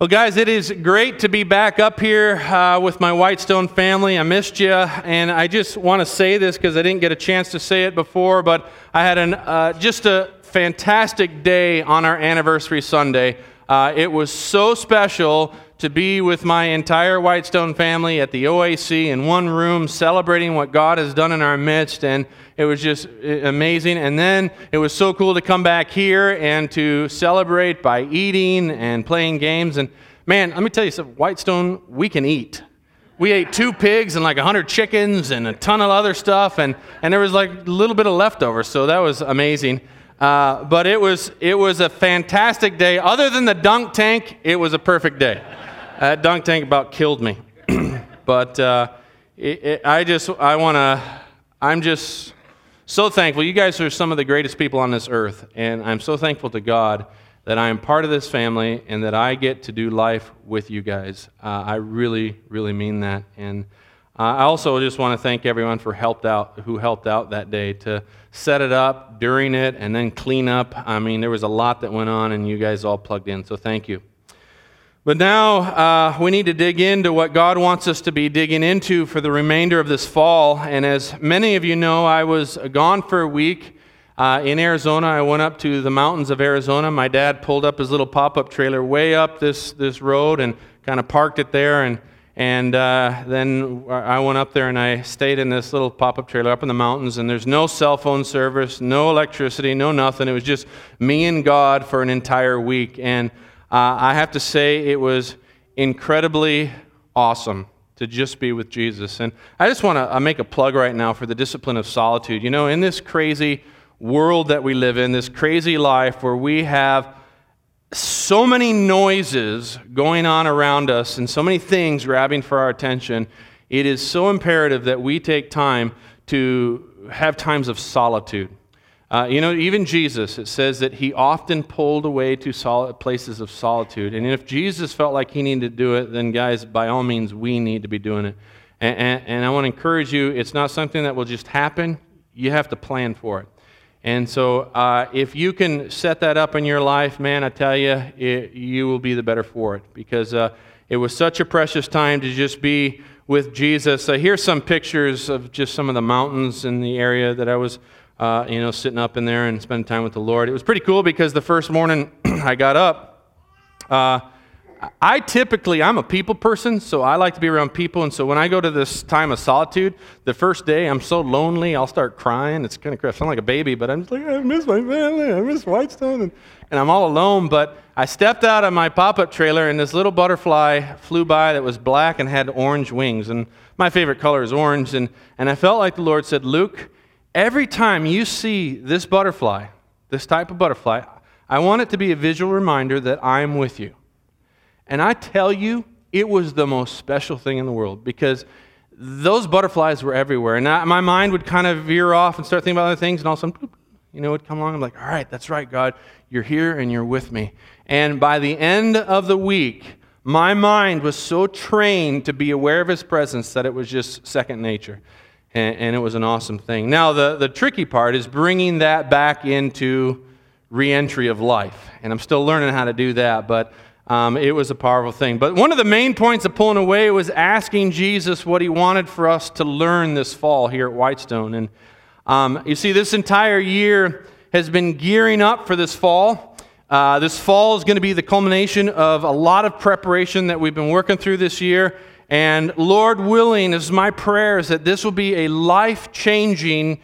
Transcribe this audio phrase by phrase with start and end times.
[0.00, 4.18] Well, guys, it is great to be back up here uh, with my Whitestone family.
[4.18, 7.16] I missed you, and I just want to say this because I didn't get a
[7.16, 12.04] chance to say it before, but I had an, uh, just a fantastic day on
[12.04, 13.36] our anniversary Sunday.
[13.68, 19.06] Uh, it was so special to be with my entire Whitestone family at the OAC
[19.06, 22.26] in one room, celebrating what God has done in our midst, and
[22.56, 23.98] it was just amazing.
[23.98, 28.70] And then it was so cool to come back here and to celebrate by eating
[28.70, 29.76] and playing games.
[29.76, 29.88] And
[30.26, 32.62] man, let me tell you something Whitestone, we can eat.
[33.18, 36.74] We ate two pigs and like 100 chickens and a ton of other stuff, and,
[37.00, 39.80] and there was like a little bit of leftovers, so that was amazing.
[40.20, 42.98] Uh, but it was, it was a fantastic day.
[42.98, 45.42] Other than the dunk tank, it was a perfect day.
[46.00, 47.38] That dunk tank about killed me.
[48.24, 48.88] but uh,
[49.36, 51.02] it, it, I just, I want to,
[51.62, 52.34] I'm just
[52.86, 53.42] so thankful.
[53.42, 56.50] You guys are some of the greatest people on this earth, and I'm so thankful
[56.50, 57.06] to God
[57.44, 60.70] that I am part of this family and that I get to do life with
[60.70, 61.28] you guys.
[61.42, 63.24] Uh, I really, really mean that.
[63.36, 63.64] And
[64.18, 67.50] uh, I also just want to thank everyone for helped out who helped out that
[67.50, 70.74] day to set it up during it and then clean up.
[70.76, 73.44] I mean, there was a lot that went on, and you guys all plugged in.
[73.44, 74.02] So thank you.
[75.06, 78.62] But now uh, we need to dig into what God wants us to be digging
[78.62, 80.58] into for the remainder of this fall.
[80.60, 83.78] And as many of you know, I was gone for a week
[84.16, 85.08] uh, in Arizona.
[85.08, 86.90] I went up to the mountains of Arizona.
[86.90, 90.56] My dad pulled up his little pop up trailer way up this, this road and
[90.86, 91.84] kind of parked it there.
[91.84, 92.00] And,
[92.34, 96.28] and uh, then I went up there and I stayed in this little pop up
[96.28, 97.18] trailer up in the mountains.
[97.18, 100.28] And there's no cell phone service, no electricity, no nothing.
[100.28, 100.66] It was just
[100.98, 102.98] me and God for an entire week.
[102.98, 103.30] And
[103.74, 105.34] uh, I have to say, it was
[105.76, 106.70] incredibly
[107.16, 109.18] awesome to just be with Jesus.
[109.18, 112.44] And I just want to make a plug right now for the discipline of solitude.
[112.44, 113.64] You know, in this crazy
[113.98, 117.16] world that we live in, this crazy life where we have
[117.90, 123.26] so many noises going on around us and so many things grabbing for our attention,
[123.70, 125.90] it is so imperative that we take time
[126.26, 128.50] to have times of solitude.
[129.14, 133.40] Uh, you know, even Jesus, it says that he often pulled away to sol- places
[133.40, 134.12] of solitude.
[134.12, 137.32] And if Jesus felt like he needed to do it, then, guys, by all means,
[137.32, 138.36] we need to be doing it.
[138.80, 141.96] And, and, and I want to encourage you, it's not something that will just happen,
[142.34, 143.46] you have to plan for it.
[144.02, 147.76] And so, uh, if you can set that up in your life, man, I tell
[147.76, 150.56] you, it, you will be the better for it because uh,
[150.88, 154.08] it was such a precious time to just be with Jesus.
[154.08, 157.54] Uh, here's some pictures of just some of the mountains in the area that I
[157.54, 157.78] was
[158.18, 160.48] uh, you know, sitting up in there and spending time with the Lord.
[160.48, 163.36] It was pretty cool because the first morning I got up,
[163.90, 164.20] uh,
[165.00, 168.02] I typically, I'm a people person, so I like to be around people.
[168.02, 169.94] And so when I go to this time of solitude,
[170.24, 172.64] the first day I'm so lonely, I'll start crying.
[172.64, 174.80] It's kind of, I sound like a baby, but I'm just like, I miss my
[174.80, 176.32] family, I miss Whitestone, and,
[176.70, 177.48] and I'm all alone.
[177.48, 181.54] But I stepped out of my pop up trailer, and this little butterfly flew by
[181.54, 183.28] that was black and had orange wings.
[183.28, 183.46] And
[183.78, 184.94] my favorite color is orange.
[184.94, 185.08] And,
[185.38, 186.90] and I felt like the Lord said, Luke,
[187.34, 189.66] Every time you see this butterfly,
[190.08, 191.02] this type of butterfly,
[191.48, 193.96] I want it to be a visual reminder that I'm with you.
[194.86, 198.44] And I tell you, it was the most special thing in the world because
[198.92, 200.54] those butterflies were everywhere.
[200.54, 203.20] And I, my mind would kind of veer off and start thinking about other things,
[203.20, 203.68] and all of a sudden,
[204.12, 204.76] you know, would come along.
[204.76, 205.94] I'm like, all right, that's right, God.
[206.30, 207.52] You're here and you're with me.
[207.86, 212.80] And by the end of the week, my mind was so trained to be aware
[212.80, 215.02] of his presence that it was just second nature
[215.54, 216.90] and, and it was an awesome thing.
[216.90, 220.24] Now, the, the tricky part is bringing that back into
[220.70, 221.90] reentry of life.
[222.02, 223.72] And I'm still learning how to do that, but
[224.08, 225.38] um, it was a powerful thing.
[225.38, 229.08] But one of the main points of pulling away was asking Jesus what he wanted
[229.08, 231.54] for us to learn this fall here at Whitestone.
[231.54, 231.68] And
[232.26, 236.56] um, you see, this entire year has been gearing up for this fall.
[236.90, 240.60] Uh, this fall is going to be the culmination of a lot of preparation that
[240.60, 241.96] we've been working through this year.
[242.28, 247.00] And Lord willing, is my prayer is that this will be a life changing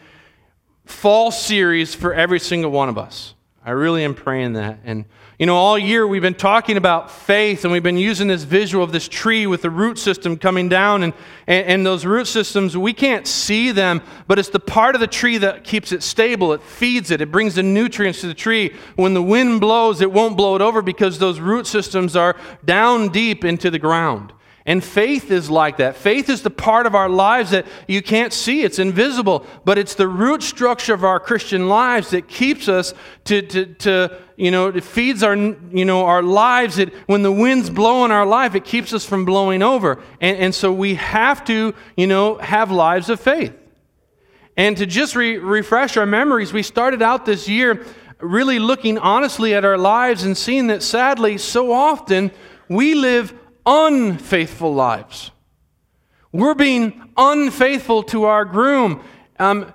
[0.85, 3.35] fall series for every single one of us.
[3.63, 4.79] I really am praying that.
[4.83, 5.05] And,
[5.37, 8.83] you know, all year we've been talking about faith and we've been using this visual
[8.83, 11.03] of this tree with the root system coming down.
[11.03, 11.13] And,
[11.45, 15.05] and, and, those root systems, we can't see them, but it's the part of the
[15.05, 16.53] tree that keeps it stable.
[16.53, 18.73] It feeds it, it brings the nutrients to the tree.
[18.95, 22.35] When the wind blows, it won't blow it over because those root systems are
[22.65, 24.33] down deep into the ground.
[24.65, 25.95] And faith is like that.
[25.95, 29.95] Faith is the part of our lives that you can't see, it's invisible, but it's
[29.95, 32.93] the root structure of our Christian lives that keeps us
[33.25, 36.77] to, to, to you know, it feeds our, you know, our lives.
[36.77, 40.01] It, when the winds blow in our life, it keeps us from blowing over.
[40.19, 43.53] And, and so we have to, you know, have lives of faith.
[44.55, 47.83] And to just re- refresh our memories, we started out this year
[48.19, 52.29] really looking honestly at our lives and seeing that sadly, so often,
[52.69, 53.33] we live
[53.65, 55.31] unfaithful lives.
[56.31, 59.03] We're being unfaithful to our groom,
[59.37, 59.73] um,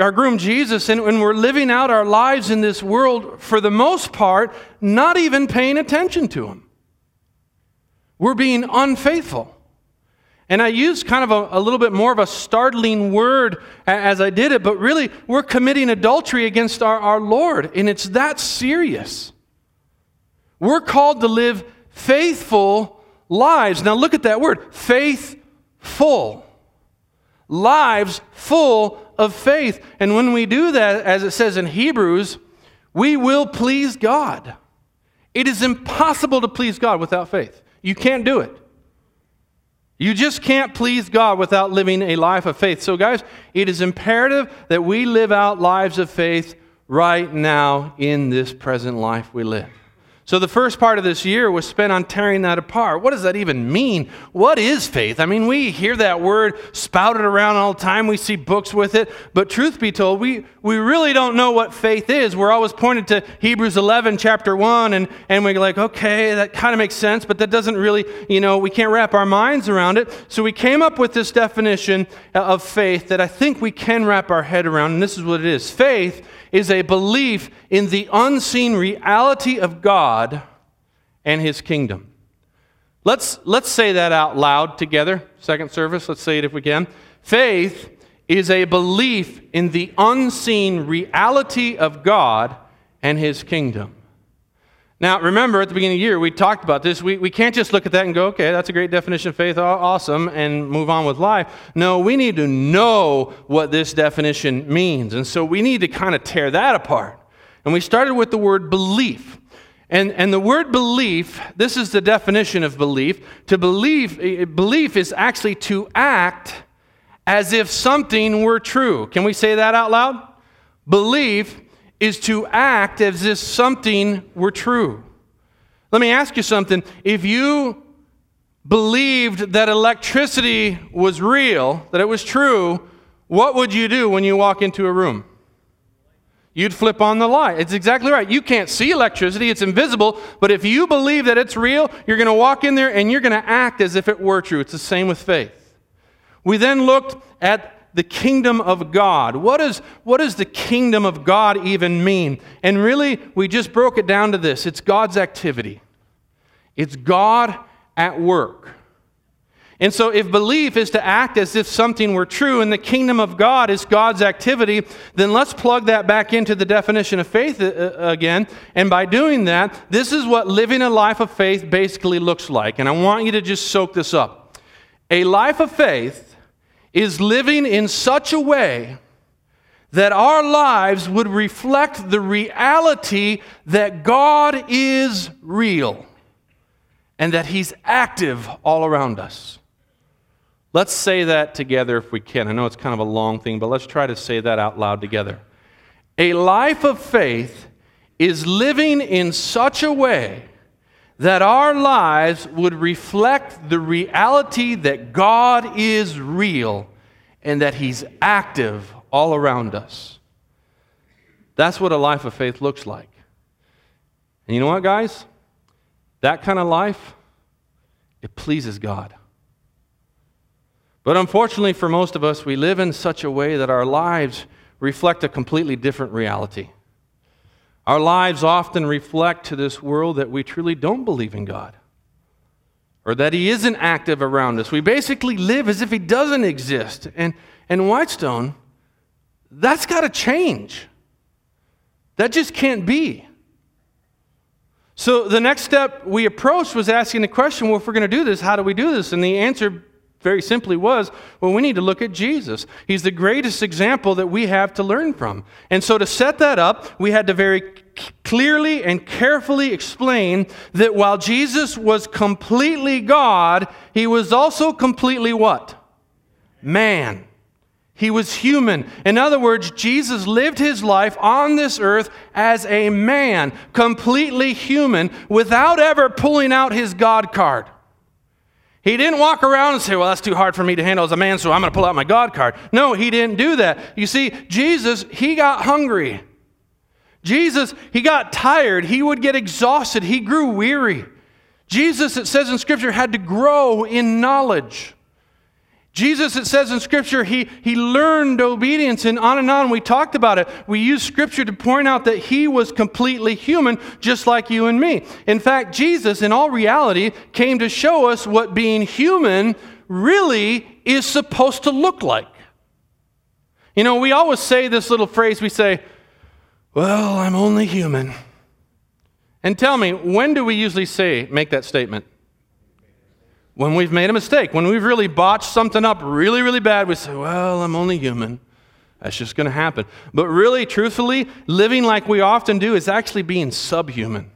[0.00, 3.70] our groom Jesus, and, and we're living out our lives in this world for the
[3.70, 6.68] most part, not even paying attention to him.
[8.18, 9.56] We're being unfaithful.
[10.48, 14.20] And I used kind of a, a, little bit more of a startling word as
[14.20, 18.38] I did it, but really, we're committing adultery against our, our Lord, and it's that
[18.38, 19.32] serious.
[20.60, 23.01] We're called to live faithful
[23.32, 23.82] lives.
[23.82, 26.46] Now, look at that word faithful.
[27.48, 29.84] Lives full of faith.
[29.98, 32.38] And when we do that, as it says in Hebrews,
[32.94, 34.54] we will please God.
[35.34, 37.62] It is impossible to please God without faith.
[37.80, 38.54] You can't do it.
[39.98, 42.82] You just can't please God without living a life of faith.
[42.82, 43.22] So, guys,
[43.54, 46.54] it is imperative that we live out lives of faith
[46.88, 49.70] right now in this present life we live.
[50.24, 53.02] So, the first part of this year was spent on tearing that apart.
[53.02, 54.08] What does that even mean?
[54.30, 55.18] What is faith?
[55.18, 58.94] I mean, we hear that word spouted around all the time, we see books with
[58.94, 62.36] it, but truth be told, we, we really don't know what faith is.
[62.36, 66.72] We're always pointed to Hebrews 11, chapter 1, and, and we're like, okay, that kind
[66.72, 69.98] of makes sense, but that doesn't really, you know, we can't wrap our minds around
[69.98, 70.08] it.
[70.28, 74.04] So, we came up with this definition uh, of faith that I think we can
[74.04, 77.88] wrap our head around, and this is what it is faith is a belief in
[77.88, 80.42] the unseen reality of God
[81.24, 82.12] and his kingdom.
[83.04, 85.28] Let's, let's say that out loud together.
[85.40, 86.86] Second service, let's say it if we can.
[87.22, 87.90] Faith
[88.38, 92.56] is a belief in the unseen reality of God
[93.02, 93.94] and his kingdom.
[95.02, 97.02] Now, remember at the beginning of the year, we talked about this.
[97.02, 99.36] We, we can't just look at that and go, okay, that's a great definition of
[99.36, 101.48] faith, awesome, and move on with life.
[101.74, 105.12] No, we need to know what this definition means.
[105.12, 107.18] And so we need to kind of tear that apart.
[107.64, 109.40] And we started with the word belief.
[109.90, 113.26] And, and the word belief, this is the definition of belief.
[113.48, 116.62] To believe, eh, belief is actually to act
[117.26, 119.06] as if something were true.
[119.08, 120.28] Can we say that out loud?
[120.88, 121.60] Belief
[122.00, 125.04] is to act as if something were true.
[125.92, 126.82] Let me ask you something.
[127.04, 127.82] If you
[128.66, 132.88] believed that electricity was real, that it was true,
[133.28, 135.24] what would you do when you walk into a room?
[136.54, 137.60] You'd flip on the light.
[137.60, 138.28] It's exactly right.
[138.28, 142.26] You can't see electricity, it's invisible, but if you believe that it's real, you're going
[142.26, 144.60] to walk in there and you're going to act as if it were true.
[144.60, 145.61] It's the same with faith.
[146.44, 149.36] We then looked at the kingdom of God.
[149.36, 152.40] What, is, what does the kingdom of God even mean?
[152.62, 155.80] And really, we just broke it down to this it's God's activity,
[156.76, 157.58] it's God
[157.96, 158.70] at work.
[159.80, 163.18] And so, if belief is to act as if something were true and the kingdom
[163.18, 164.86] of God is God's activity,
[165.16, 168.46] then let's plug that back into the definition of faith uh, uh, again.
[168.76, 172.78] And by doing that, this is what living a life of faith basically looks like.
[172.78, 174.56] And I want you to just soak this up.
[175.10, 176.31] A life of faith
[176.92, 178.98] is living in such a way
[179.92, 186.06] that our lives would reflect the reality that God is real
[187.18, 189.58] and that He's active all around us.
[190.72, 192.48] Let's say that together if we can.
[192.48, 194.78] I know it's kind of a long thing, but let's try to say that out
[194.78, 195.38] loud together.
[196.16, 197.66] A life of faith
[198.18, 200.48] is living in such a way
[201.22, 206.88] that our lives would reflect the reality that God is real
[207.44, 210.18] and that He's active all around us.
[211.54, 213.08] That's what a life of faith looks like.
[214.48, 215.24] And you know what, guys?
[216.22, 217.14] That kind of life,
[218.20, 219.14] it pleases God.
[221.04, 224.46] But unfortunately, for most of us, we live in such a way that our lives
[224.80, 226.70] reflect a completely different reality.
[227.86, 231.76] Our lives often reflect to this world that we truly don't believe in God
[233.04, 234.70] or that He isn't active around us.
[234.70, 237.08] We basically live as if He doesn't exist.
[237.16, 237.34] And,
[237.68, 238.54] and Whitestone,
[239.50, 240.86] that's got to change.
[242.16, 243.26] That just can't be.
[244.94, 248.16] So the next step we approached was asking the question well, if we're going to
[248.16, 249.12] do this, how do we do this?
[249.12, 249.84] And the answer
[250.22, 251.10] very simply was
[251.40, 252.66] well, we need to look at Jesus.
[252.86, 255.44] He's the greatest example that we have to learn from.
[255.70, 257.60] And so to set that up, we had to very
[258.24, 265.74] clearly and carefully explain that while Jesus was completely God, he was also completely what?
[266.62, 267.24] Man.
[267.94, 268.90] He was human.
[269.04, 275.10] In other words, Jesus lived his life on this earth as a man, completely human,
[275.28, 277.66] without ever pulling out his God card.
[278.82, 281.12] He didn't walk around and say, Well, that's too hard for me to handle as
[281.12, 282.56] a man, so I'm going to pull out my God card.
[282.72, 283.78] No, he didn't do that.
[283.96, 286.22] You see, Jesus, he got hungry.
[287.22, 288.84] Jesus, he got tired.
[288.84, 290.02] He would get exhausted.
[290.02, 291.04] He grew weary.
[291.68, 294.94] Jesus, it says in Scripture, had to grow in knowledge.
[295.92, 299.68] Jesus, it says in Scripture, he, he learned obedience, and on and on.
[299.68, 300.48] We talked about it.
[300.66, 304.80] We use Scripture to point out that he was completely human, just like you and
[304.80, 305.04] me.
[305.26, 309.54] In fact, Jesus, in all reality, came to show us what being human
[309.86, 312.28] really is supposed to look like.
[313.76, 315.80] You know, we always say this little phrase we say,
[316.72, 318.14] Well, I'm only human.
[319.42, 322.06] And tell me, when do we usually say, make that statement?
[323.54, 326.94] When we've made a mistake, when we've really botched something up really, really bad, we
[326.94, 328.40] say, Well, I'm only human.
[329.00, 329.84] That's just going to happen.
[330.14, 334.30] But really, truthfully, living like we often do is actually being subhuman.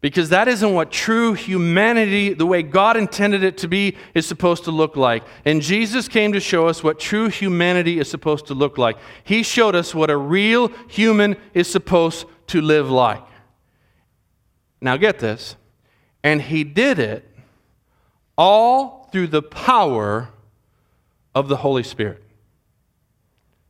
[0.00, 4.64] Because that isn't what true humanity, the way God intended it to be, is supposed
[4.64, 5.22] to look like.
[5.44, 8.98] And Jesus came to show us what true humanity is supposed to look like.
[9.24, 13.24] He showed us what a real human is supposed to live like.
[14.80, 15.56] Now, get this.
[16.22, 17.35] And He did it
[18.36, 20.30] all through the power
[21.34, 22.22] of the Holy Spirit.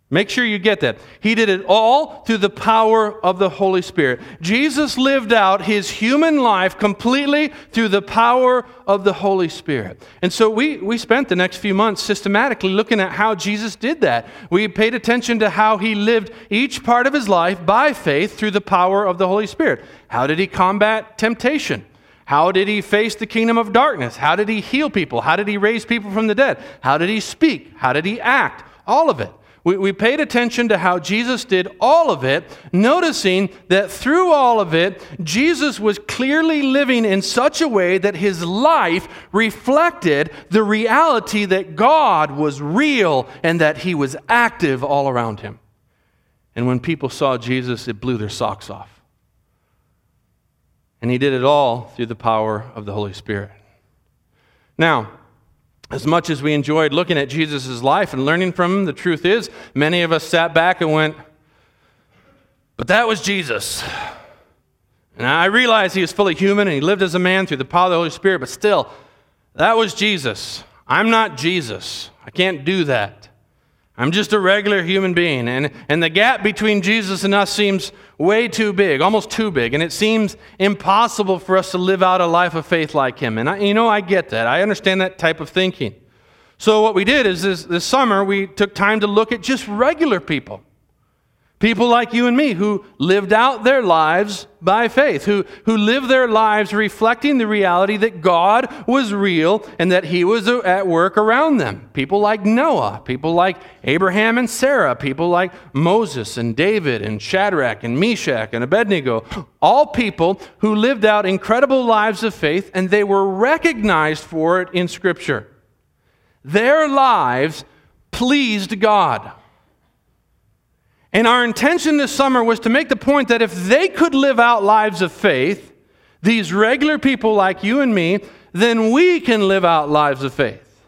[0.09, 0.99] Make sure you get that.
[1.19, 4.21] He did it all through the power of the Holy Spirit.
[4.41, 10.01] Jesus lived out his human life completely through the power of the Holy Spirit.
[10.23, 14.01] And so we, we spent the next few months systematically looking at how Jesus did
[14.03, 14.29] that.
[14.49, 18.53] We paid attention to how he lived each part of his life by faith through
[18.53, 19.85] the power of the Holy Spirit.
[20.07, 21.85] How did he combat temptation?
[22.27, 24.17] How did he face the kingdom of darkness?
[24.17, 25.21] How did he heal people?
[25.21, 26.59] How did he raise people from the dead?
[26.81, 27.73] How did he speak?
[27.77, 28.65] How did he act?
[28.85, 29.31] All of it.
[29.63, 34.59] We, we paid attention to how Jesus did all of it, noticing that through all
[34.59, 40.65] of it, Jesus was clearly living in such a way that his life reflected the
[40.65, 45.61] reality that God was real and that he was active all around him.
[46.57, 48.96] And when people saw Jesus, it blew their socks off.
[51.01, 53.51] And he did it all through the power of the Holy Spirit.
[54.79, 55.11] Now,
[55.91, 59.25] as much as we enjoyed looking at Jesus' life and learning from him, the truth
[59.25, 61.17] is, many of us sat back and went,
[62.77, 63.85] But that was Jesus.
[65.17, 67.65] And I realize he was fully human and he lived as a man through the
[67.65, 68.91] power of the Holy Spirit, but still,
[69.55, 70.63] that was Jesus.
[70.87, 72.11] I'm not Jesus.
[72.25, 73.29] I can't do that.
[73.99, 75.49] I'm just a regular human being.
[75.49, 79.73] And, and the gap between Jesus and us seems way too big, almost too big.
[79.73, 83.39] And it seems impossible for us to live out a life of faith like him.
[83.39, 84.47] And I, you know, I get that.
[84.47, 85.95] I understand that type of thinking.
[86.59, 89.69] So, what we did is this, this summer, we took time to look at just
[89.69, 90.63] regular people.
[91.67, 96.09] People like you and me who lived out their lives by faith, who, who lived
[96.09, 101.19] their lives reflecting the reality that God was real and that He was at work
[101.19, 101.91] around them.
[101.93, 107.83] People like Noah, people like Abraham and Sarah, people like Moses and David and Shadrach
[107.83, 109.25] and Meshach and Abednego.
[109.61, 114.69] All people who lived out incredible lives of faith and they were recognized for it
[114.73, 115.49] in Scripture.
[116.45, 117.65] Their lives
[118.13, 119.33] pleased God.
[121.17, 124.39] And our intention this summer was to make the point that if they could live
[124.39, 125.73] out lives of faith,
[126.21, 128.21] these regular people like you and me,
[128.53, 130.79] then we can live out lives of faith.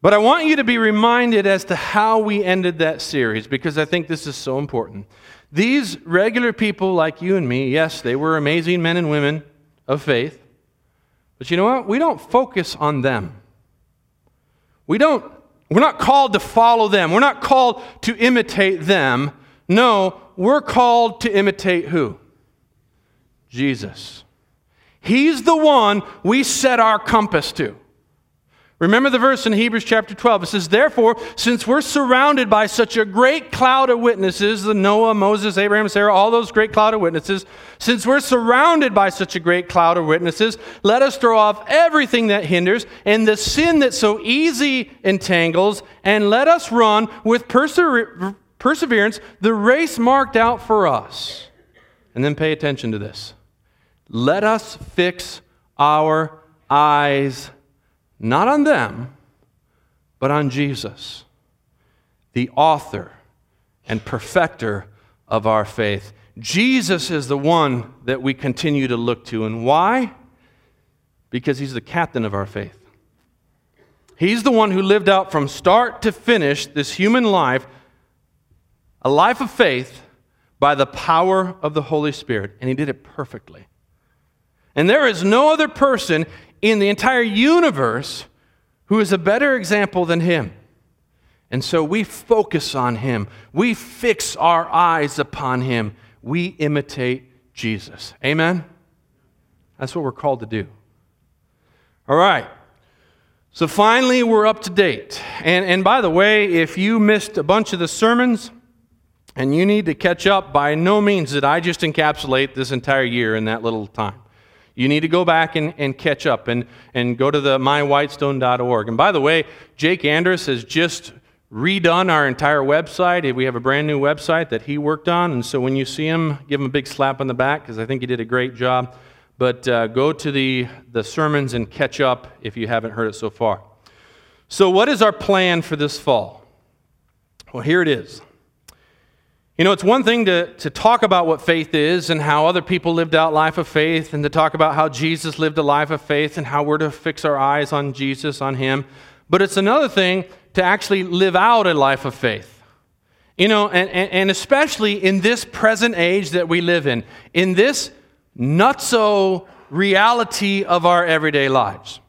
[0.00, 3.76] But I want you to be reminded as to how we ended that series because
[3.76, 5.06] I think this is so important.
[5.52, 9.42] These regular people like you and me, yes, they were amazing men and women
[9.86, 10.42] of faith.
[11.36, 11.86] But you know what?
[11.86, 13.36] We don't focus on them.
[14.86, 15.30] We don't
[15.70, 17.12] we're not called to follow them.
[17.12, 19.32] We're not called to imitate them.
[19.68, 22.18] No, we're called to imitate who?
[23.48, 24.24] Jesus.
[25.00, 27.76] He's the one we set our compass to.
[28.78, 30.42] Remember the verse in Hebrews chapter 12.
[30.42, 35.14] It says, Therefore, since we're surrounded by such a great cloud of witnesses, the Noah,
[35.14, 37.46] Moses, Abraham, Sarah, all those great cloud of witnesses,
[37.78, 42.26] since we're surrounded by such a great cloud of witnesses, let us throw off everything
[42.26, 48.36] that hinders and the sin that so easy entangles, and let us run with persever-
[48.58, 51.48] perseverance the race marked out for us.
[52.14, 53.32] And then pay attention to this.
[54.10, 55.40] Let us fix
[55.78, 57.50] our eyes
[58.18, 59.16] not on them,
[60.18, 61.24] but on Jesus,
[62.32, 63.12] the author
[63.86, 64.86] and perfecter
[65.28, 66.12] of our faith.
[66.38, 69.44] Jesus is the one that we continue to look to.
[69.46, 70.12] And why?
[71.30, 72.78] Because he's the captain of our faith.
[74.18, 77.66] He's the one who lived out from start to finish this human life,
[79.02, 80.02] a life of faith,
[80.58, 82.56] by the power of the Holy Spirit.
[82.60, 83.66] And he did it perfectly.
[84.74, 86.26] And there is no other person
[86.62, 88.24] in the entire universe
[88.86, 90.52] who is a better example than him.
[91.50, 93.28] And so we focus on him.
[93.52, 95.96] We fix our eyes upon him.
[96.22, 98.14] We imitate Jesus.
[98.24, 98.64] Amen?
[99.78, 100.66] That's what we're called to do.
[102.08, 102.46] All right.
[103.52, 105.22] So finally, we're up to date.
[105.42, 108.50] And, and by the way, if you missed a bunch of the sermons
[109.34, 113.04] and you need to catch up, by no means did I just encapsulate this entire
[113.04, 114.20] year in that little time.
[114.76, 118.88] You need to go back and, and catch up and, and go to the mywhitestone.org.
[118.88, 121.12] And by the way, Jake Andrus has just
[121.50, 123.34] redone our entire website.
[123.34, 125.32] We have a brand new website that he worked on.
[125.32, 127.78] And so when you see him, give him a big slap on the back because
[127.78, 128.94] I think he did a great job.
[129.38, 133.14] But uh, go to the, the sermons and catch up if you haven't heard it
[133.14, 133.62] so far.
[134.48, 136.44] So, what is our plan for this fall?
[137.52, 138.22] Well, here it is.
[139.58, 142.60] You know, it's one thing to, to talk about what faith is and how other
[142.60, 145.90] people lived out life of faith and to talk about how Jesus lived a life
[145.90, 148.84] of faith and how we're to fix our eyes on Jesus, on Him.
[149.30, 152.62] But it's another thing to actually live out a life of faith.
[153.38, 157.54] You know, and, and, and especially in this present age that we live in, in
[157.54, 157.90] this
[158.34, 162.00] not so reality of our everyday lives.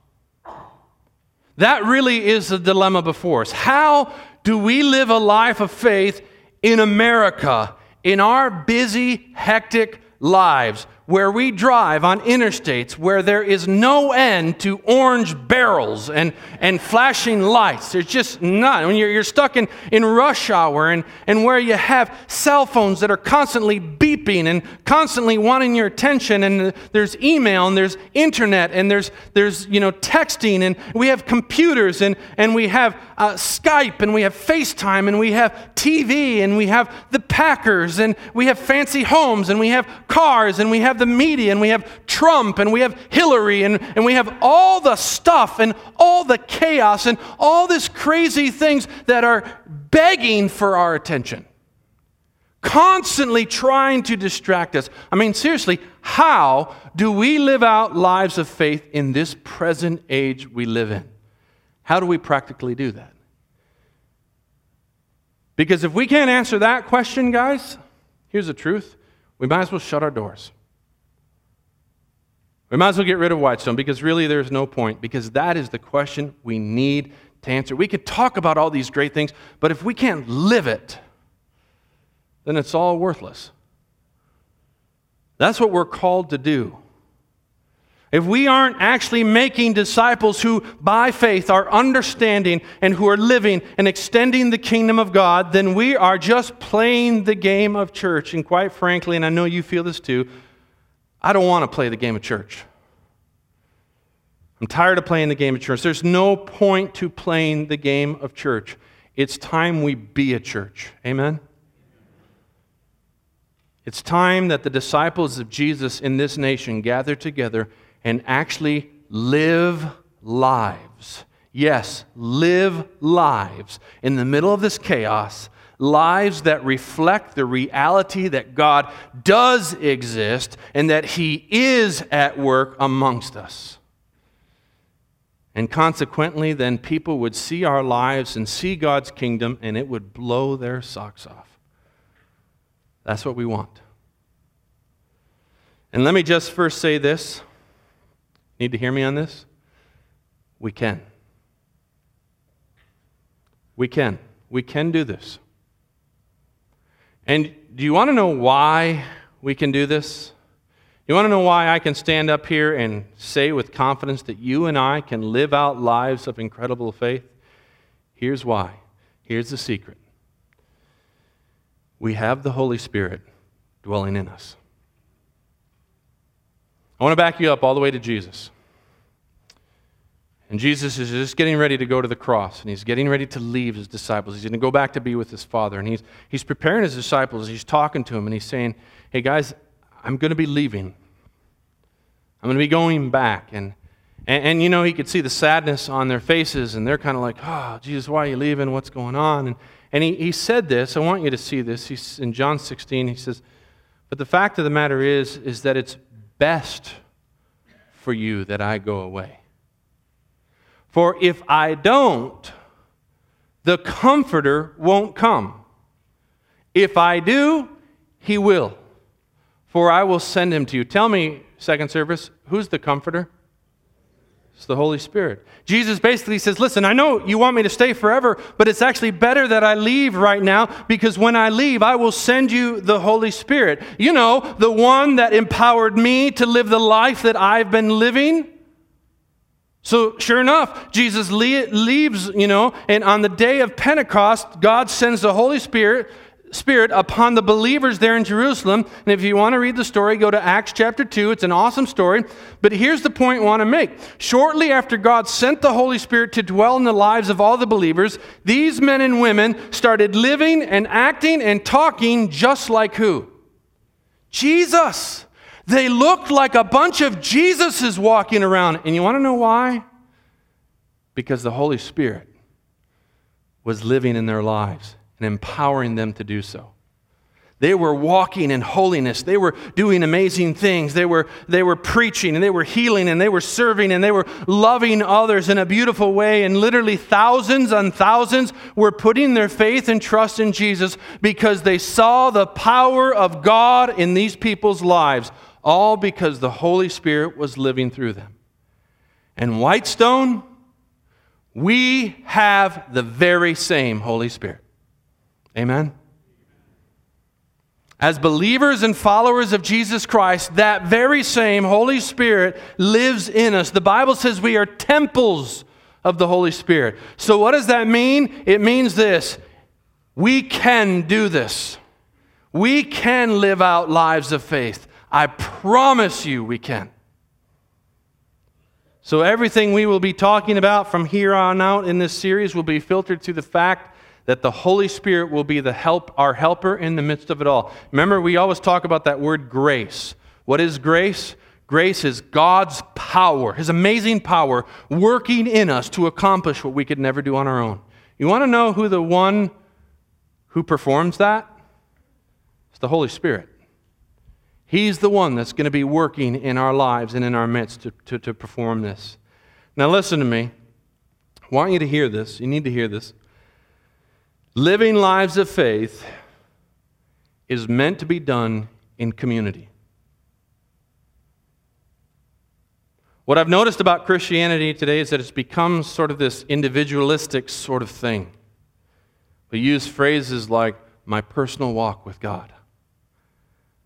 [1.55, 3.53] That really is the dilemma before us.
[3.53, 4.13] How
[4.43, 6.21] do we live a life of faith
[6.61, 10.87] in America, in our busy, hectic lives?
[11.07, 16.81] Where we drive on interstates where there is no end to orange barrels and, and
[16.81, 17.93] flashing lights.
[17.93, 18.85] There's just none.
[18.85, 22.99] When you're, you're stuck in, in rush hour and, and where you have cell phones
[22.99, 28.71] that are constantly beeping and constantly wanting your attention, and there's email and there's internet
[28.71, 33.33] and there's, there's you know, texting, and we have computers and, and we have uh,
[33.35, 38.15] Skype and we have FaceTime and we have TV and we have the Packers and
[38.33, 41.69] we have fancy homes and we have cars and we have the media and we
[41.69, 46.23] have Trump and we have Hillary and, and we have all the stuff and all
[46.23, 51.45] the chaos and all these crazy things that are begging for our attention.
[52.61, 54.89] Constantly trying to distract us.
[55.11, 60.49] I mean, seriously, how do we live out lives of faith in this present age
[60.49, 61.07] we live in?
[61.83, 63.13] How do we practically do that?
[65.57, 67.77] Because if we can't answer that question, guys,
[68.29, 68.95] here's the truth
[69.39, 70.51] we might as well shut our doors.
[72.69, 75.57] We might as well get rid of Whitestone because really there's no point, because that
[75.57, 77.75] is the question we need to answer.
[77.75, 80.99] We could talk about all these great things, but if we can't live it,
[82.45, 83.51] then it's all worthless.
[85.37, 86.77] That's what we're called to do.
[88.11, 93.61] If we aren't actually making disciples who, by faith, are understanding and who are living
[93.77, 98.33] and extending the kingdom of God, then we are just playing the game of church.
[98.33, 100.29] And quite frankly, and I know you feel this too,
[101.21, 102.63] I don't want to play the game of church.
[104.61, 105.81] I'm tired of playing the game of church.
[105.81, 108.77] There's no point to playing the game of church.
[109.15, 110.91] It's time we be a church.
[111.05, 111.41] Amen?
[113.85, 117.69] It's time that the disciples of Jesus in this nation gather together
[118.03, 119.85] and actually live
[120.21, 121.25] lives.
[121.51, 128.55] Yes, live lives in the middle of this chaos lives that reflect the reality that
[128.55, 128.91] God
[129.23, 133.77] does exist and that He is at work amongst us.
[135.53, 140.13] And consequently, then people would see our lives and see God's kingdom, and it would
[140.13, 141.59] blow their socks off.
[143.03, 143.81] That's what we want.
[145.91, 147.41] And let me just first say this.
[148.59, 149.45] Need to hear me on this?
[150.59, 151.01] We can.
[153.75, 154.19] We can.
[154.49, 155.39] We can do this.
[157.27, 159.03] And do you want to know why
[159.41, 160.31] we can do this?
[161.07, 164.39] You want to know why I can stand up here and say with confidence that
[164.39, 167.23] you and I can live out lives of incredible faith?
[168.13, 168.79] Here's why.
[169.21, 169.97] Here's the secret
[171.99, 173.21] we have the Holy Spirit
[173.83, 174.55] dwelling in us.
[176.99, 178.49] I want to back you up all the way to Jesus.
[180.49, 183.25] And Jesus is just getting ready to go to the cross, and he's getting ready
[183.27, 184.35] to leave his disciples.
[184.35, 185.77] He's going to go back to be with his Father.
[185.77, 187.47] And he's, he's preparing his disciples.
[187.47, 188.75] He's talking to them, and he's saying,
[189.09, 189.53] Hey, guys,
[190.03, 190.95] I'm going to be leaving.
[192.41, 193.49] I'm going to be going back.
[193.51, 193.73] And,
[194.25, 197.17] and, and, you know, he could see the sadness on their faces, and they're kind
[197.17, 198.71] of like, Oh, Jesus, why are you leaving?
[198.71, 199.47] What's going on?
[199.47, 199.55] And,
[199.91, 200.95] and he, he said this.
[200.95, 201.87] I want you to see this.
[201.87, 203.41] He's, in John 16, he says,
[204.09, 205.97] But the fact of the matter is, is that it's
[206.37, 206.93] best
[207.91, 209.39] for you that I go away.
[210.89, 212.51] For if I don't,
[213.63, 215.65] the Comforter won't come.
[216.73, 217.69] If I do,
[218.19, 218.77] he will.
[219.67, 220.83] For I will send him to you.
[220.83, 223.29] Tell me, second service, who's the Comforter?
[224.57, 225.45] It's the Holy Spirit.
[225.65, 229.11] Jesus basically says, Listen, I know you want me to stay forever, but it's actually
[229.11, 232.99] better that I leave right now because when I leave, I will send you the
[232.99, 233.83] Holy Spirit.
[233.99, 238.47] You know, the one that empowered me to live the life that I've been living.
[239.83, 245.21] So, sure enough, Jesus leaves, you know, and on the day of Pentecost, God sends
[245.21, 246.09] the Holy Spirit
[246.57, 248.85] Spirit upon the believers there in Jerusalem.
[249.05, 251.31] And if you want to read the story, go to Acts chapter 2.
[251.31, 252.23] It's an awesome story.
[252.61, 253.91] But here's the point I want to make.
[254.17, 257.67] Shortly after God sent the Holy Spirit to dwell in the lives of all the
[257.67, 263.31] believers, these men and women started living and acting and talking just like who?
[264.29, 265.25] Jesus.
[265.67, 268.81] They looked like a bunch of Jesuses walking around.
[268.85, 269.83] And you want to know why?
[271.13, 272.27] Because the Holy Spirit
[273.63, 276.71] was living in their lives and empowering them to do so.
[277.59, 279.23] They were walking in holiness.
[279.23, 280.93] They were doing amazing things.
[280.93, 284.11] They were, they were preaching and they were healing and they were serving and they
[284.11, 286.43] were loving others in a beautiful way.
[286.43, 291.79] And literally thousands and thousands were putting their faith and trust in Jesus because they
[291.79, 295.31] saw the power of God in these people's lives,
[295.63, 298.35] all because the Holy Spirit was living through them.
[299.35, 300.43] And Whitestone,
[301.55, 304.63] we have the very same Holy Spirit.
[305.57, 305.93] Amen?
[307.99, 313.71] As believers and followers of Jesus Christ, that very same Holy Spirit lives in us.
[313.71, 315.65] The Bible says we are temples
[316.03, 316.97] of the Holy Spirit.
[317.17, 318.43] So, what does that mean?
[318.45, 319.39] It means this
[320.15, 321.77] we can do this.
[322.53, 324.87] We can live out lives of faith.
[325.11, 326.91] I promise you we can.
[329.01, 332.61] So, everything we will be talking about from here on out in this series will
[332.61, 333.96] be filtered through the fact
[334.27, 337.47] that the Holy Spirit will be the help, our helper in the midst of it
[337.47, 337.73] all.
[337.91, 340.15] Remember, we always talk about that word grace.
[340.45, 341.35] What is grace?
[341.65, 346.99] Grace is God's power, His amazing power, working in us to accomplish what we could
[346.99, 347.81] never do on our own.
[348.17, 349.49] You want to know who the one
[350.47, 351.49] who performs that?
[352.71, 353.47] It's the Holy Spirit.
[354.65, 357.81] He's the one that's going to be working in our lives and in our midst
[357.83, 359.17] to, to, to perform this.
[359.77, 360.51] Now, listen to me.
[361.41, 362.41] I want you to hear this.
[362.41, 363.13] You need to hear this.
[364.57, 366.03] Living lives of faith
[367.47, 369.69] is meant to be done in community.
[373.25, 377.83] What I've noticed about Christianity today is that it's become sort of this individualistic sort
[377.83, 378.31] of thing.
[379.51, 382.51] We use phrases like my personal walk with God,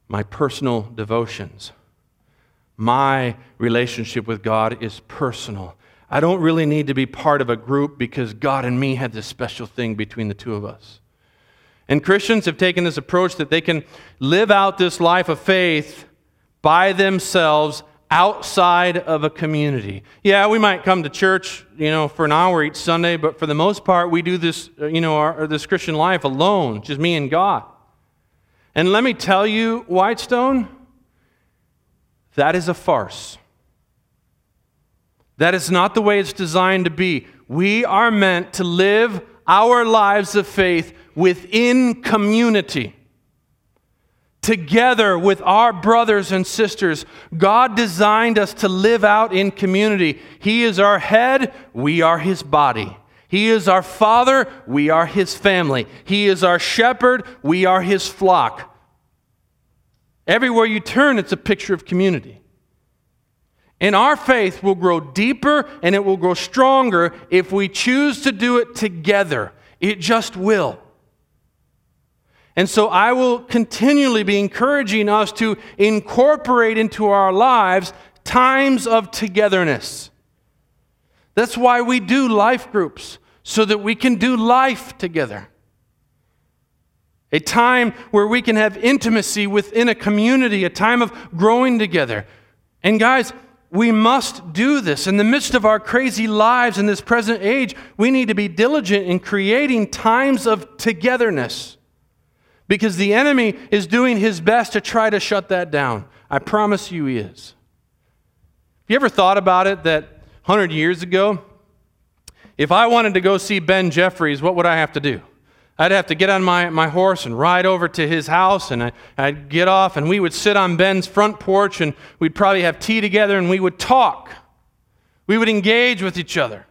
[0.07, 1.73] my personal devotions,
[2.77, 5.75] my relationship with God is personal.
[6.13, 9.13] I don't really need to be part of a group because God and me had
[9.13, 10.99] this special thing between the two of us.
[11.87, 13.85] And Christians have taken this approach that they can
[14.19, 16.05] live out this life of faith
[16.61, 20.03] by themselves outside of a community.
[20.21, 23.47] Yeah, we might come to church, you know, for an hour each Sunday, but for
[23.47, 26.99] the most part, we do this, uh, you know, our, this Christian life alone, just
[26.99, 27.63] me and God.
[28.75, 30.67] And let me tell you, Whitestone,
[32.35, 33.37] that is a farce.
[35.41, 37.25] That is not the way it's designed to be.
[37.47, 42.95] We are meant to live our lives of faith within community.
[44.43, 50.19] Together with our brothers and sisters, God designed us to live out in community.
[50.37, 52.95] He is our head, we are His body.
[53.27, 55.87] He is our father, we are His family.
[56.03, 58.77] He is our shepherd, we are His flock.
[60.27, 62.40] Everywhere you turn, it's a picture of community.
[63.81, 68.31] And our faith will grow deeper and it will grow stronger if we choose to
[68.31, 69.51] do it together.
[69.79, 70.79] It just will.
[72.55, 77.91] And so I will continually be encouraging us to incorporate into our lives
[78.23, 80.11] times of togetherness.
[81.33, 85.47] That's why we do life groups, so that we can do life together.
[87.31, 92.27] A time where we can have intimacy within a community, a time of growing together.
[92.83, 93.31] And guys,
[93.71, 95.07] we must do this.
[95.07, 98.49] In the midst of our crazy lives in this present age, we need to be
[98.49, 101.77] diligent in creating times of togetherness
[102.67, 106.05] because the enemy is doing his best to try to shut that down.
[106.29, 107.55] I promise you he is.
[108.83, 110.03] Have you ever thought about it that
[110.45, 111.41] 100 years ago,
[112.57, 115.21] if I wanted to go see Ben Jeffries, what would I have to do?
[115.81, 118.83] I'd have to get on my, my horse and ride over to his house, and
[118.83, 122.61] I, I'd get off, and we would sit on Ben's front porch, and we'd probably
[122.61, 124.29] have tea together, and we would talk.
[125.25, 126.67] We would engage with each other.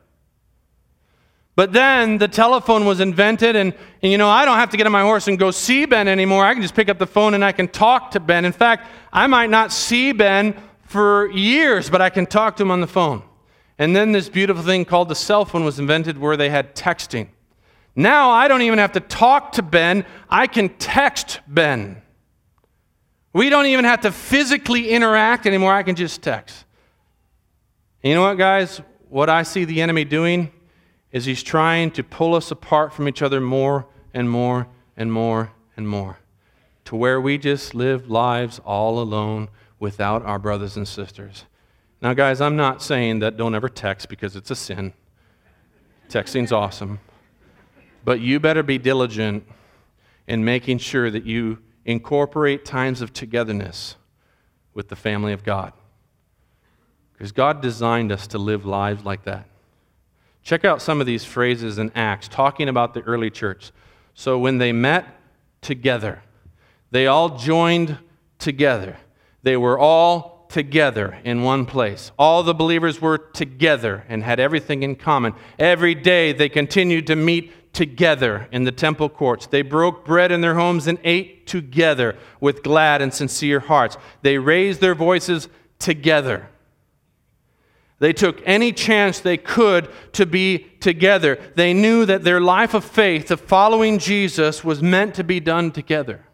[1.57, 4.87] But then the telephone was invented, and, and, you know, I don't have to get
[4.87, 6.45] on my horse and go see Ben anymore.
[6.45, 8.45] I can just pick up the phone and I can talk to Ben.
[8.45, 12.71] In fact, I might not see Ben for years, but I can talk to him
[12.71, 13.25] on the phone.
[13.77, 17.31] And then this beautiful thing called the cell phone was invented where they had texting.
[17.95, 22.03] Now I don't even have to talk to Ben, I can text Ben.
[23.33, 26.65] We don't even have to physically interact anymore, I can just text.
[28.03, 28.81] You know what, guys?
[29.09, 30.53] What I see the enemy doing
[31.13, 35.53] is he's trying to pull us apart from each other more and more and more
[35.77, 36.19] and more
[36.85, 39.49] to where we just live lives all alone
[39.79, 41.45] without our brothers and sisters.
[42.03, 44.93] Now, guys, I'm not saying that don't ever text because it's a sin.
[46.09, 46.99] Texting's awesome.
[48.05, 49.47] But you better be diligent
[50.27, 53.97] in making sure that you incorporate times of togetherness
[54.75, 55.73] with the family of God.
[57.13, 59.47] Because God designed us to live lives like that.
[60.43, 63.73] Check out some of these phrases in Acts talking about the early church.
[64.15, 65.07] So when they met
[65.61, 66.23] together,
[66.91, 67.99] they all joined
[68.39, 68.97] together.
[69.43, 72.11] They were all together in one place.
[72.19, 75.35] All the believers were together and had everything in common.
[75.59, 79.47] Every day they continued to meet together in the temple courts.
[79.47, 83.97] They broke bread in their homes and ate together with glad and sincere hearts.
[84.23, 86.49] They raised their voices together.
[88.01, 91.39] They took any chance they could to be together.
[91.55, 95.71] They knew that their life of faith, of following Jesus, was meant to be done
[95.71, 96.25] together.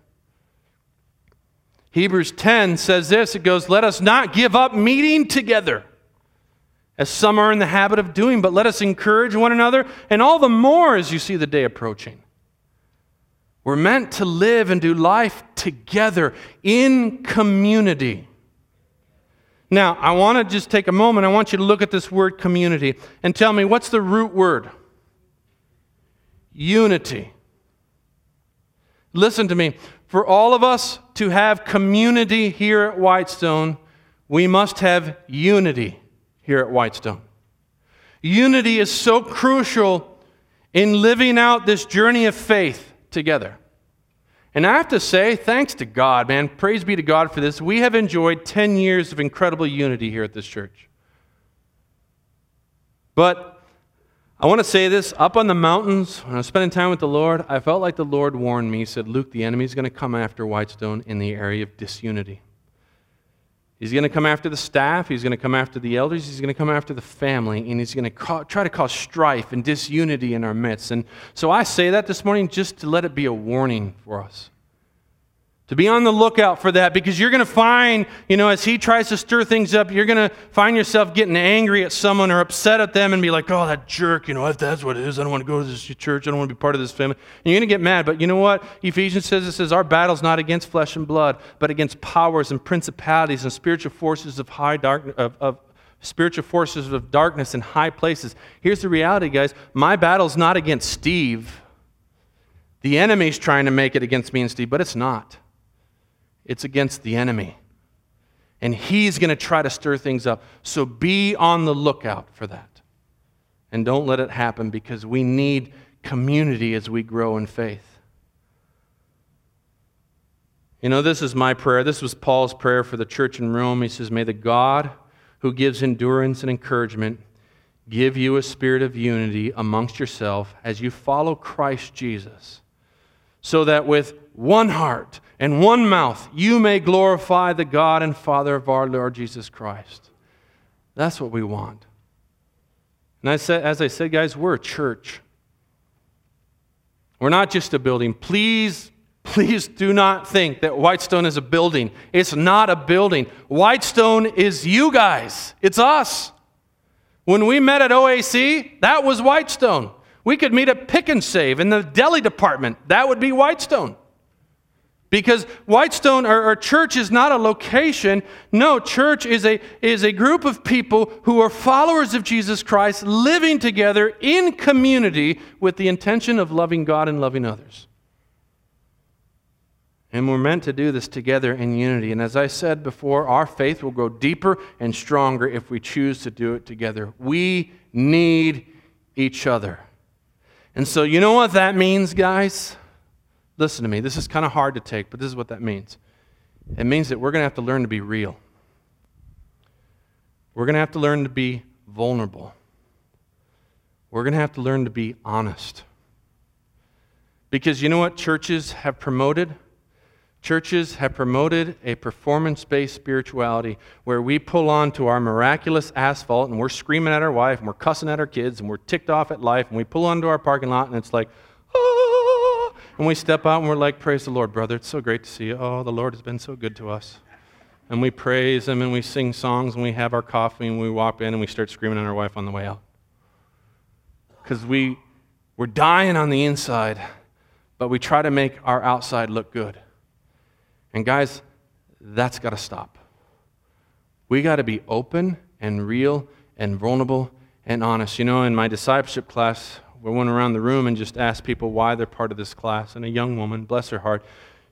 [1.91, 5.85] Hebrews 10 says this it goes, Let us not give up meeting together,
[6.99, 10.23] as some are in the habit of doing, but let us encourage one another, and
[10.23, 12.23] all the more as you see the day approaching.
[13.65, 18.29] We're meant to live and do life together in community.
[19.69, 21.25] Now, I want to just take a moment.
[21.25, 24.33] I want you to look at this word community and tell me what's the root
[24.33, 24.71] word?
[26.53, 27.33] Unity.
[29.13, 29.77] Listen to me.
[30.07, 33.77] For all of us to have community here at Whitestone,
[34.29, 35.99] we must have unity
[36.47, 37.21] here at Whitestone.
[38.23, 40.19] Unity is so crucial
[40.73, 43.59] in living out this journey of faith together.
[44.55, 47.61] And I have to say, thanks to God, man, praise be to God for this.
[47.61, 50.89] We have enjoyed 10 years of incredible unity here at this church.
[53.15, 53.63] But
[54.39, 57.01] I want to say this up on the mountains, when I was spending time with
[57.01, 58.79] the Lord, I felt like the Lord warned me.
[58.79, 61.77] He said, Luke, the enemy is going to come after Whitestone in the area of
[61.77, 62.43] disunity.
[63.79, 65.09] He's going to come after the staff.
[65.09, 66.27] He's going to come after the elders.
[66.27, 67.71] He's going to come after the family.
[67.71, 70.91] And he's going to ca- try to cause strife and disunity in our midst.
[70.91, 74.23] And so I say that this morning just to let it be a warning for
[74.23, 74.51] us.
[75.69, 78.65] To be on the lookout for that because you're going to find, you know, as
[78.65, 82.31] he tries to stir things up, you're going to find yourself getting angry at someone
[82.31, 84.97] or upset at them and be like, oh, that jerk, you know, if that's what
[84.97, 86.59] it is, I don't want to go to this church, I don't want to be
[86.59, 87.17] part of this family.
[87.45, 88.07] And you're going to get mad.
[88.07, 88.63] But you know what?
[88.83, 92.65] Ephesians says it says, our battle's not against flesh and blood, but against powers and
[92.65, 95.59] principalities and spiritual forces of high dark, of, of
[96.01, 98.37] spiritual forces of darkness in high places.
[98.61, 99.53] Here's the reality, guys.
[99.75, 101.61] My battle's not against Steve.
[102.83, 105.39] The enemy's trying to make it against me and Steve, but it's not
[106.47, 107.59] it's against the enemy.
[108.61, 110.43] And he's going to try to stir things up.
[110.63, 112.81] So be on the lookout for that.
[113.71, 117.99] And don't let it happen because we need community as we grow in faith.
[120.81, 121.83] You know, this is my prayer.
[121.83, 123.83] This was Paul's prayer for the church in Rome.
[123.83, 124.91] He says, May the God
[125.41, 127.21] who gives endurance and encouragement
[127.89, 132.63] give you a spirit of unity amongst yourself as you follow Christ Jesus,
[133.41, 138.55] so that with one heart and one mouth, you may glorify the God and Father
[138.55, 140.11] of our Lord Jesus Christ.
[140.95, 141.87] That's what we want.
[143.23, 145.21] And I said, as I said, guys, we're a church.
[147.21, 148.15] We're not just a building.
[148.15, 148.91] Please,
[149.25, 151.91] please do not think that Whitestone is a building.
[152.13, 153.27] It's not a building.
[153.49, 156.33] Whitestone is you guys, it's us.
[157.25, 159.91] When we met at OAC, that was Whitestone.
[160.25, 162.79] We could meet at Pick and Save in the deli department.
[162.89, 163.97] That would be Whitestone.
[165.17, 168.23] Because Whitestone, our, our, church, is not a location.
[168.53, 173.03] No, church is a, is a group of people who are followers of Jesus Christ
[173.03, 177.87] living together in community with the intention of loving God and loving others.
[180.13, 182.13] And we're meant to do this together in unity.
[182.13, 186.21] And as I said before, our faith will grow deeper and stronger if we choose
[186.25, 187.15] to do it together.
[187.19, 188.67] We need
[189.15, 189.81] each other.
[190.75, 192.77] And so, you know what that means, guys?
[193.59, 194.01] Listen to me.
[194.01, 195.99] This is kind of hard to take, but this is what that means.
[196.77, 198.37] It means that we're going to have to learn to be real.
[200.55, 202.55] We're going to have to learn to be vulnerable.
[204.11, 205.85] We're going to have to learn to be honest.
[207.51, 209.55] Because you know what churches have promoted?
[210.43, 216.51] Churches have promoted a performance based spirituality where we pull on to our miraculous asphalt
[216.51, 219.11] and we're screaming at our wife and we're cussing at our kids and we're ticked
[219.11, 221.29] off at life and we pull onto our parking lot and it's like,
[221.75, 222.16] ah,
[222.99, 224.77] and we step out and we're like, Praise the Lord, brother.
[224.77, 225.57] It's so great to see you.
[225.57, 227.19] Oh, the Lord has been so good to us.
[227.89, 230.91] And we praise Him and we sing songs and we have our coffee and we
[230.91, 232.81] walk in and we start screaming at our wife on the way out.
[234.43, 234.99] Because we,
[235.57, 237.01] we're dying on the inside,
[237.79, 239.79] but we try to make our outside look good.
[240.93, 241.43] And guys,
[242.01, 242.99] that's got to stop.
[244.29, 247.31] We got to be open and real and vulnerable
[247.65, 248.19] and honest.
[248.19, 251.73] You know, in my discipleship class, we went around the room and just asked people
[251.73, 252.97] why they're part of this class.
[252.97, 254.25] And a young woman, bless her heart,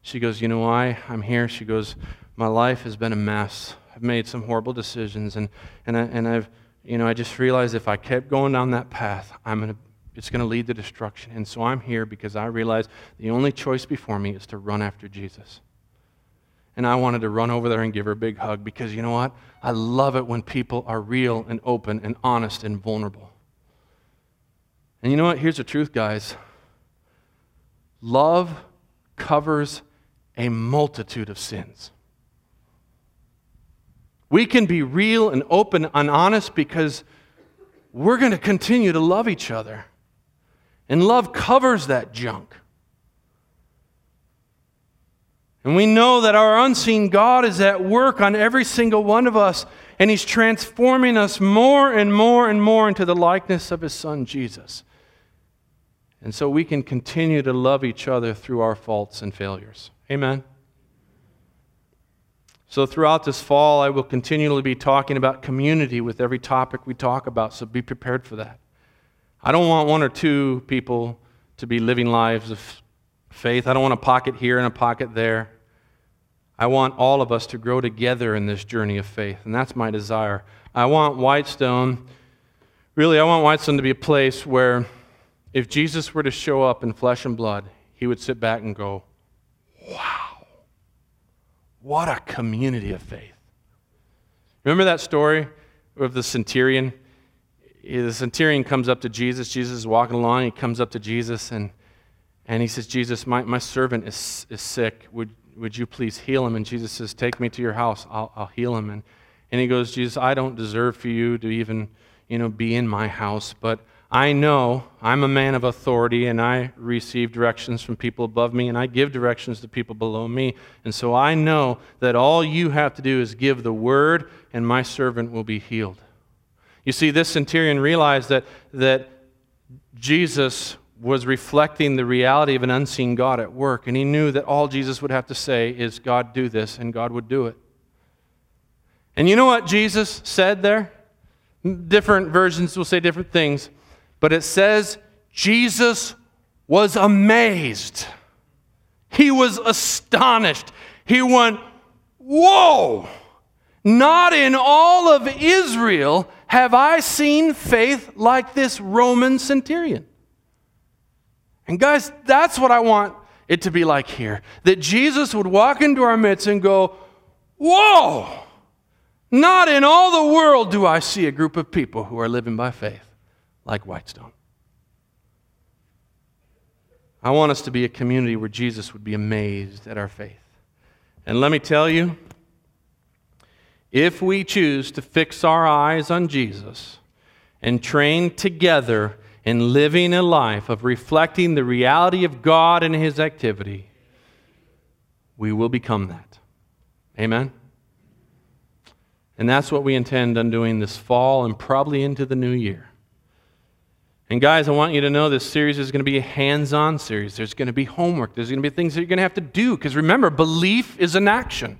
[0.03, 1.49] she goes, You know why I'm here?
[1.49, 1.97] She goes,
[2.37, 3.75] My life has been a mess.
[3.95, 5.37] I've made some horrible decisions.
[5.37, 5.49] And,
[5.87, 6.51] and, I, and I've,
[6.85, 9.77] you know, I just realized if I kept going down that path, I'm to
[10.15, 11.33] it's going to lead to destruction.
[11.35, 14.81] And so I'm here because I realize the only choice before me is to run
[14.81, 15.61] after Jesus.
[16.77, 19.03] And I wanted to run over there and give her a big hug because you
[19.03, 19.33] know what?
[19.63, 23.31] I love it when people are real and open and honest and vulnerable.
[25.05, 25.39] And you know what?
[25.39, 26.35] Here's the truth, guys
[28.01, 28.65] love
[29.17, 29.83] covers
[30.37, 31.91] a multitude of sins.
[34.31, 37.05] We can be real and open and honest because
[37.93, 39.85] we're going to continue to love each other.
[40.89, 42.55] And love covers that junk.
[45.65, 49.37] And we know that our unseen God is at work on every single one of
[49.37, 49.67] us,
[49.99, 54.27] and He's transforming us more and more and more into the likeness of His Son,
[54.27, 54.83] Jesus.
[56.25, 59.91] And so we can continue to love each other through our faults and failures.
[60.11, 60.43] Amen.
[62.67, 66.95] So, throughout this fall, I will continually be talking about community with every topic we
[66.95, 68.59] talk about, so be prepared for that.
[69.43, 71.21] I don't want one or two people
[71.59, 72.83] to be living lives of
[73.31, 73.69] faith.
[73.69, 75.51] I don't want a pocket here and a pocket there.
[76.59, 79.77] I want all of us to grow together in this journey of faith, and that's
[79.77, 80.43] my desire.
[80.75, 82.07] I want Whitestone,
[82.95, 84.87] really, I want Whitestone to be a place where
[85.55, 87.65] if Jesus were to show up in flesh and blood,
[87.95, 89.05] he would sit back and go,
[89.89, 90.47] Wow,
[91.81, 93.33] what a community of faith.
[94.65, 95.47] Remember that story
[95.97, 96.93] of the centurion?
[97.85, 99.49] The centurion comes up to Jesus.
[99.49, 100.45] Jesus is walking along.
[100.45, 101.71] He comes up to Jesus and,
[102.47, 105.07] and he says, Jesus, my, my servant is, is sick.
[105.13, 106.57] Would, would you please heal him?
[106.57, 108.07] And Jesus says, Take me to your house.
[108.11, 108.91] I'll, I'll heal him.
[108.91, 109.03] And,
[109.53, 111.91] and he goes, Jesus, I don't deserve for you to even
[112.29, 113.81] you know, be in my house, but
[114.15, 118.69] I know I'm a man of authority and I receive directions from people above me
[118.69, 120.55] and I give directions to people below me.
[120.85, 124.65] And so I know that all you have to do is give the word and
[124.65, 126.01] my servant will be healed.
[126.85, 129.09] You see, this centurion realized that, that
[129.99, 133.89] Jesus was reflecting the reality of an unseen God at work.
[133.89, 136.93] And he knew that all Jesus would have to say is, God, do this, and
[136.93, 137.57] God would do it.
[139.17, 140.93] And you know what Jesus said there?
[141.89, 143.71] Different versions will say different things,
[144.21, 144.99] but it says
[145.33, 146.15] Jesus
[146.67, 148.07] was amazed.
[149.11, 150.73] He was astonished.
[151.05, 151.61] He went,
[152.19, 153.09] Whoa!
[153.85, 160.07] Not in all of Israel have I seen faith like this Roman centurion.
[161.67, 163.15] And guys, that's what I want
[163.47, 164.41] it to be like here.
[164.63, 166.97] That Jesus would walk into our midst and go,
[167.57, 168.41] Whoa!
[169.31, 172.57] Not in all the world do I see a group of people who are living
[172.57, 173.14] by faith
[173.65, 174.33] like Whitestone.
[177.23, 180.37] I want us to be a community where Jesus would be amazed at our faith.
[181.25, 182.19] And let me tell you,
[183.91, 186.99] if we choose to fix our eyes on Jesus
[187.63, 193.19] and train together in living a life of reflecting the reality of God and His
[193.19, 193.89] activity,
[195.37, 196.39] we will become that.
[197.19, 197.53] Amen?
[199.39, 202.91] And that's what we intend on doing this fall and probably into the new year.
[204.31, 206.73] And guys, I want you to know this series is going to be a hands
[206.73, 207.37] on series.
[207.37, 209.35] There's going to be homework, there's going to be things that you're going to have
[209.35, 209.77] to do.
[209.77, 211.79] Because remember, belief is an action.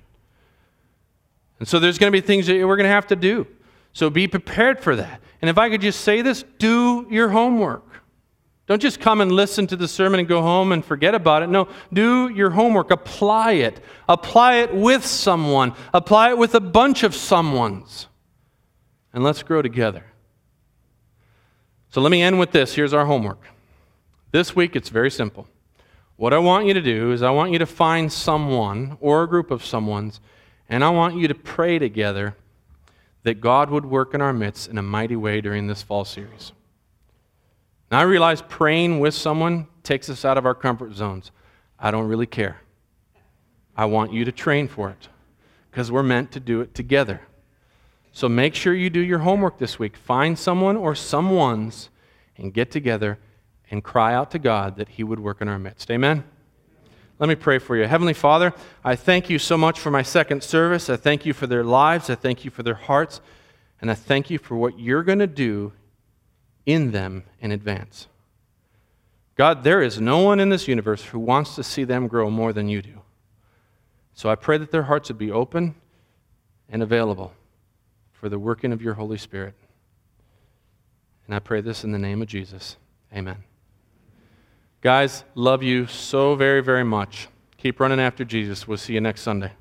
[1.59, 3.47] And so there's going to be things that we're going to have to do.
[3.93, 5.21] So be prepared for that.
[5.41, 7.83] And if I could just say this, do your homework.
[8.67, 11.49] Don't just come and listen to the sermon and go home and forget about it.
[11.49, 12.91] No, do your homework.
[12.91, 13.79] Apply it.
[14.09, 15.73] Apply it with someone.
[15.93, 18.07] Apply it with a bunch of someones.
[19.13, 20.03] And let's grow together.
[21.95, 22.75] So let me end with this.
[22.75, 23.39] Here's our homework.
[24.31, 25.47] This week, it's very simple.
[26.17, 29.29] What I want you to do is I want you to find someone or a
[29.29, 30.19] group of someone's,
[30.67, 32.35] and I want you to pray together
[33.23, 36.51] that God would work in our midst in a mighty way during this fall series.
[37.89, 41.31] Now, I realize praying with someone takes us out of our comfort zones.
[41.79, 42.57] I don't really care.
[43.77, 45.07] I want you to train for it
[45.71, 47.21] because we're meant to do it together.
[48.15, 49.97] So make sure you do your homework this week.
[49.97, 51.89] Find someone or someone's
[52.37, 53.19] and get together
[53.69, 55.91] and cry out to God that He would work in our midst.
[55.91, 56.23] Amen?
[57.19, 57.83] Let me pray for you.
[57.83, 58.53] Heavenly Father,
[58.85, 60.89] I thank you so much for my second service.
[60.89, 62.09] I thank you for their lives.
[62.09, 63.19] I thank you for their hearts.
[63.81, 65.73] And I thank you for what you're going to do
[66.65, 68.07] in them in advance.
[69.35, 72.53] God, there is no one in this universe who wants to see them grow more
[72.53, 73.01] than you do.
[74.13, 75.75] So I pray that their hearts would be open
[76.69, 77.33] and available
[78.19, 79.53] for the working of your Holy Spirit.
[81.25, 82.77] And I pray this in the name of Jesus.
[83.13, 83.43] Amen.
[84.81, 87.27] Guys, love you so very, very much.
[87.57, 88.67] Keep running after Jesus.
[88.67, 89.51] We'll see you next Sunday.